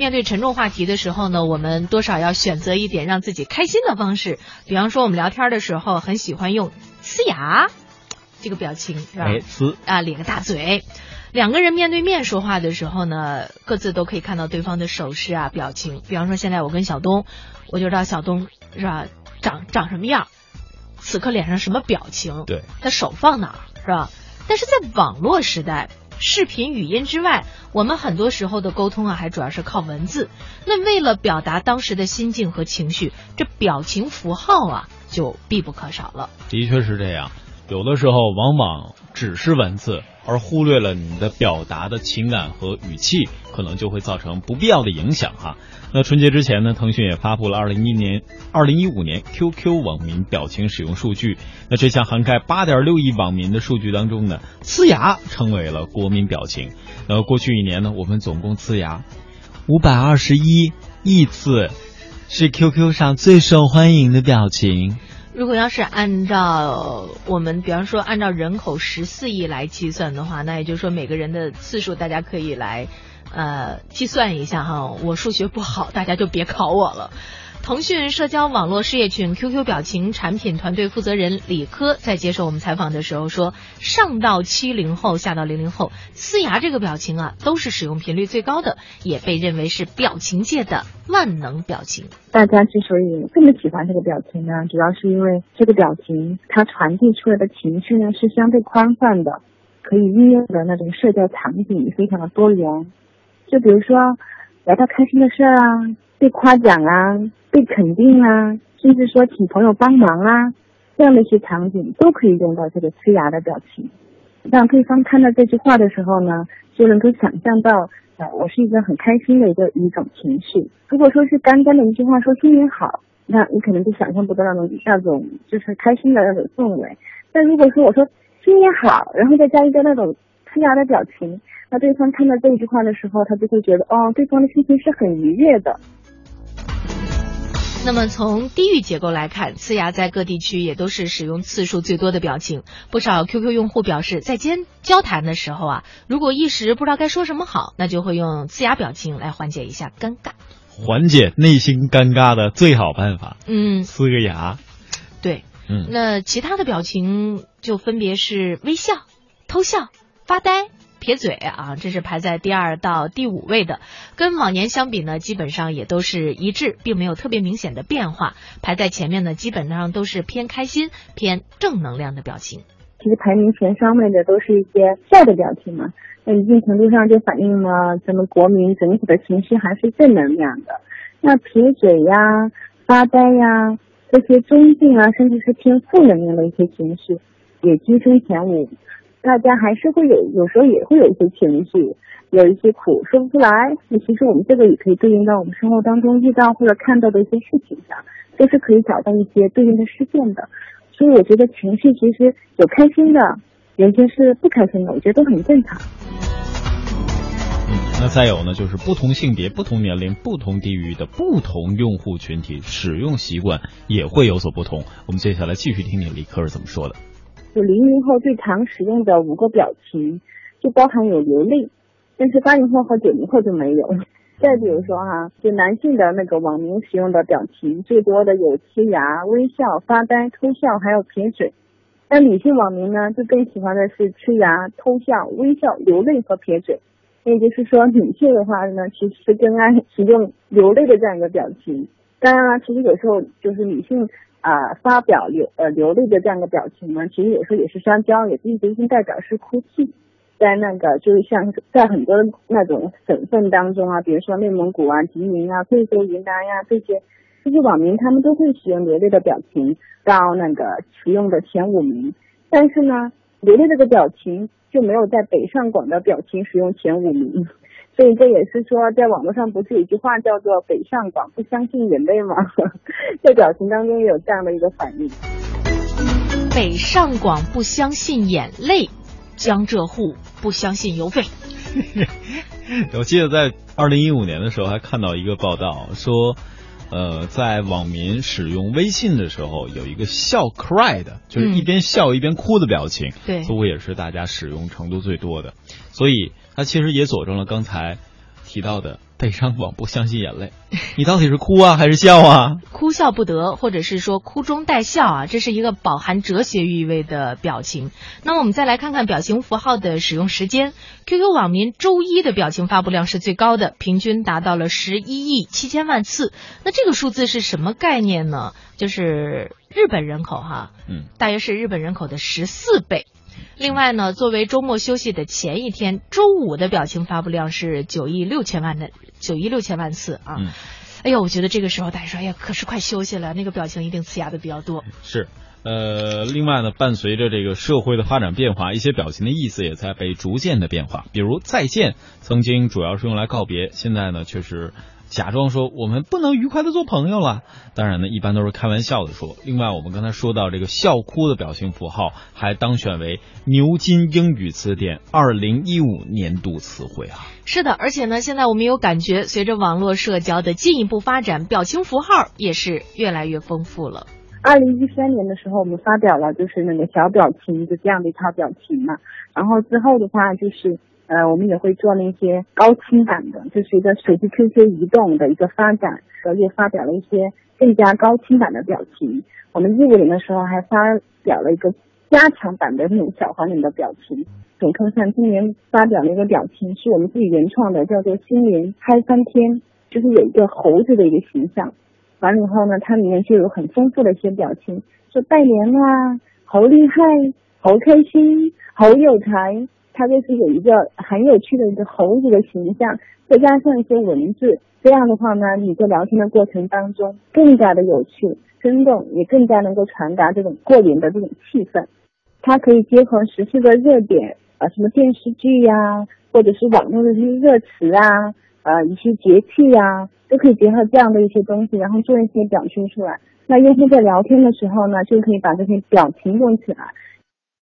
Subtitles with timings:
[0.00, 4.38] 面对沉重话题的时候呢，我们多少要选择一点让自己开心的方式。
[4.64, 6.70] 比方说，我们聊天的时候很喜欢用
[7.02, 7.66] 呲牙
[8.40, 9.26] 这个表情，是吧？
[9.26, 10.86] 哎，呲啊，咧个大嘴。
[11.32, 16.00] 两个人面对面说话的时候呢，各自都可以看到对方的手势啊、表情。
[16.08, 17.26] 比方说，现在我跟小东，
[17.70, 19.04] 我就知道小东是吧，
[19.42, 20.28] 长长什么样，
[20.98, 24.08] 此刻脸上什么表情，对，他手放哪儿，是吧？
[24.48, 25.90] 但是在网络时代，
[26.20, 30.28] 视频、语音之外，我们很多时候的沟通啊，还主要是靠文字。
[30.66, 36.28] 那为了表达当时的心境和情绪，这表情符号啊，就必不可少了。
[36.50, 37.30] 的确是这样，
[37.70, 40.02] 有的时候往往只是文字。
[40.30, 45.56] 而忽略了你的表达的情感和语气，可能就会造成不必要的影响哈。
[45.92, 51.36] 那春节之前呢，腾讯也发布了二零一年、二零一五年 QQ 网民表情使用数据。
[51.68, 56.70] 那这项涵盖八点六亿网民的数据当中呢，呲牙成为了国民表情。
[57.08, 59.02] 那过去一年呢，我们总共呲牙
[59.66, 61.70] 五百二十一亿次，
[62.28, 64.96] 是 QQ 上最受欢迎的表情。
[65.32, 72.88] 如果要是按照我们，比方说按照人口十四亿来计算的话，那也就是说每个人的次数，大家可以来
[73.32, 74.86] 呃计算一下哈。
[75.04, 77.12] 我数学不好，大家就别考我了。
[77.62, 92.06] 腾讯社交网络事业群 QQ 表情产品团队负责人李科在接受我们采访的时候说：“上到七零后，下到零零后，呲牙这个表情啊，都是使用频率最高的，也被认为是表情界的万能表情。
[92.32, 99.42] 大家之所以这么喜欢这个表情呢，主要是因为这个表情它传递出来的情绪呢是相对宽泛的，
[99.82, 102.90] 可以运用的那种社交场景非常的多元。
[103.46, 103.94] 就比如说
[104.64, 107.18] 聊到开心的事儿啊。”被夸奖啊，
[107.50, 110.52] 被肯定啊，甚至说请朋友帮忙啊，
[110.98, 113.88] 这样的一些场景都可以用到这个呲牙的表情，
[114.42, 120.70] 让对方看到这句话的时候呢，就能够想象到，呃，我是一个很开心的一个一种情绪。
[120.88, 126.98] 如果说是干干的一句话说新年好，那你可能就想象不到那种那种就是开心的那种氛围。
[127.32, 128.06] 但如果说我说
[128.44, 130.14] 新年好，然后再加一个那种
[130.52, 131.40] 呲牙的表情，
[131.70, 135.74] 那对方看到这句话的时候，他就会觉得哦，对方的心情是很愉悦的。
[137.82, 142.62] 那么从地域结构来看，呲牙在各地区也都是使用次数最多的表情。
[142.90, 150.32] 不少 QQ 用户表示，在间交谈的时候啊，如果一时不知道该说什么好，那就会用呲牙表情来缓解一下尴尬，
[150.68, 153.38] 缓解内心尴尬的最好办法。
[153.46, 154.58] 嗯，呲个牙。
[155.22, 158.92] 对，嗯，那其他的表情就分别是微笑、
[159.48, 159.88] 偷笑、
[160.26, 160.68] 发呆。
[161.00, 163.80] 撇嘴啊，这是排在第二到第五位的，
[164.16, 168.34] 跟往年相比呢，基本上也都是一致，并没有特别明显的变化。
[168.62, 172.60] 排在前面呢，基本上都是偏开心、偏正能量的表情。
[173.02, 175.92] 其实排名前三位的都是一些笑的表情嘛，
[176.24, 180.80] 那一定程度上就反映了咱们国民整体的情绪还是正能量的。
[181.22, 182.52] 那撇嘴呀、
[182.86, 183.78] 发呆呀
[184.12, 187.18] 这些中性啊，甚至是偏负能量的一些情绪，
[187.62, 188.68] 也跻身前五。
[189.22, 191.94] 大家还是会有，有时候也会有一些情绪，
[192.30, 193.50] 有一些苦说不出来。
[193.88, 197.98] 那其实我们这个也可以对应到我们生活当中遇到或者看到的一些事情上，
[198.38, 200.48] 都是可以找到一些对应的事件的。
[200.90, 203.20] 所以我觉得情绪其实有开心的，
[203.76, 205.78] 有些是不开心的，我觉得都很正常。
[207.68, 214.80] 嗯，那再有呢，就是不同性别、不同年龄、不同地域的不同用户群体使用习惯也会有所不同。
[215.06, 216.96] 我们接下来继续听听李科是怎么说的。
[217.52, 220.20] 就零零后最常使用的五个表情，
[220.60, 221.68] 就包含有流泪，
[222.16, 223.88] 但是八零后和九零后就没有。
[224.38, 231.52] 再比如说哈，就男性的那个网民使用的表情最多的有呲牙、微笑、发呆、偷笑，还有撇嘴。
[232.08, 236.78] 那女性网民呢，就更喜欢的是呲牙、偷笑、微笑、流泪和撇嘴。
[237.24, 241.88] 也就是说，女性的话呢，其实更爱使用流泪的这样一个表情。
[242.20, 244.08] 当然了，其实有时候就是女性。
[244.40, 249.92] 啊，发表流呃流泪的这样的表情呢，其实有时候也是相交，也并不一定代表是哭泣。
[250.38, 252.16] 在那个就是像在很多
[252.48, 257.02] 那种省份当中啊，比如说内蒙古啊、吉林啊、贵州、云南呀这些
[257.44, 262.14] 这些网民，他们都会使用流泪的表情到那个使用的前五名。
[262.48, 267.46] 但是呢，流泪这个表情就没有在北上广的表情使用前五名。
[268.00, 272.34] 所以这也是说，在网络上不是有一句话叫做“北上广不相信眼泪”吗？
[273.22, 275.06] 在表情当中也有这样的一个反应。
[276.48, 278.88] 北上广不相信眼泪，
[279.36, 281.24] 江浙沪不相信邮费。
[282.98, 286.36] 我记得在二零一五年的时候还看到一个报道说，
[286.90, 295.54] 呃，在网民使用微信的时候，有一个笑 cry 的，就是一边笑一边哭的表情，对，似乎也是大家使用程度最多的。
[295.92, 296.32] 所以。
[296.56, 297.96] 它其实也佐证了刚才
[298.44, 300.50] 提到的悲伤广不，相信眼泪。
[300.96, 302.56] 你到底是哭啊还是笑啊？
[302.72, 307.90] 哭笑不得，或者是说哭中带笑啊，这是一个饱含哲学意味的表情。
[308.24, 310.72] 那么我们再来看看表情符号的使用时间。
[311.04, 316.32] QQ 网民周一的表情发布量是最高的，平均达到了十一亿七千万次。
[316.64, 318.54] 那这个数字是什么概念呢？
[318.78, 323.04] 就是日本人口哈，嗯，大约是日本人口的十四倍。
[323.60, 330.36] 另外呢，作为周末休息的前一天，周五的表情发布量是九亿六千万的九亿六千万次啊。
[330.38, 330.48] 嗯
[331.02, 334.84] 哎呦，我觉得这个时候大家说，哎呀，可是快休息了，那个表情一定呲牙的比较多。
[335.02, 335.28] 是，
[335.62, 341.06] 呃，另外呢，伴随着这个社会的发展变化，一些表情的意思也在被逐渐的变化。
[341.12, 344.74] 比如再见，曾经主要是用来告别，现在呢却是
[345.10, 347.42] 假装说我们不能愉快的做朋友了。
[347.74, 349.34] 当然呢，一般都是开玩笑的说。
[349.44, 357.26] 另外，我们刚才说到这个笑哭的表情符号，还当选为牛津英语词典二零一五年度词汇啊。
[357.44, 364.06] 是的，而且呢，现在我们有感觉，随着网络社交的进一步发展，表情符号也是越来越丰富了。
[364.42, 368.94] 二零一三年的时候，我们发表了就是那个小表情就这样的一套表情嘛。
[369.34, 370.78] 然后之后的话，就是
[371.10, 379.24] 呃，我们也会做那些高清版的，就随着手机 QQ 移动的一个发展，呃，也发表了一些更加高清版的表情。
[379.50, 380.76] 我们一五年的时候还发
[381.24, 381.74] 表了一个
[382.10, 384.24] 加强版的那种小黄脸的表情。
[384.60, 389.60] 总科上今年发表了一个表情，是我们自己原创的，叫做“新年嗨翻天”，
[389.90, 391.72] 就是有一个猴子的一个形象。
[392.20, 394.80] 完了以后呢，它里面就有很丰富的一些表情，
[395.12, 396.94] 说拜年啦，好厉害，
[397.58, 399.66] 好开心，好有才。
[400.00, 402.98] 它就是有一个很有趣的一个猴子的形象，
[403.28, 411.84] 再加上一些文字，这样的话呢，你在聊天的过程当中更加的有趣、生动，也更加能够传达这种过年的这种气氛。
[412.40, 418.32] 它可以结合时事的热点，啊，什么电视剧呀、或者是网络的这些热词啊，
[418.62, 423.20] 呃，一些节气呀、都可以结合这样的一些东西，然后做一些表情出来。
[423.46, 426.86] 那用户在聊天的时候呢，就可以把这些表情用起来，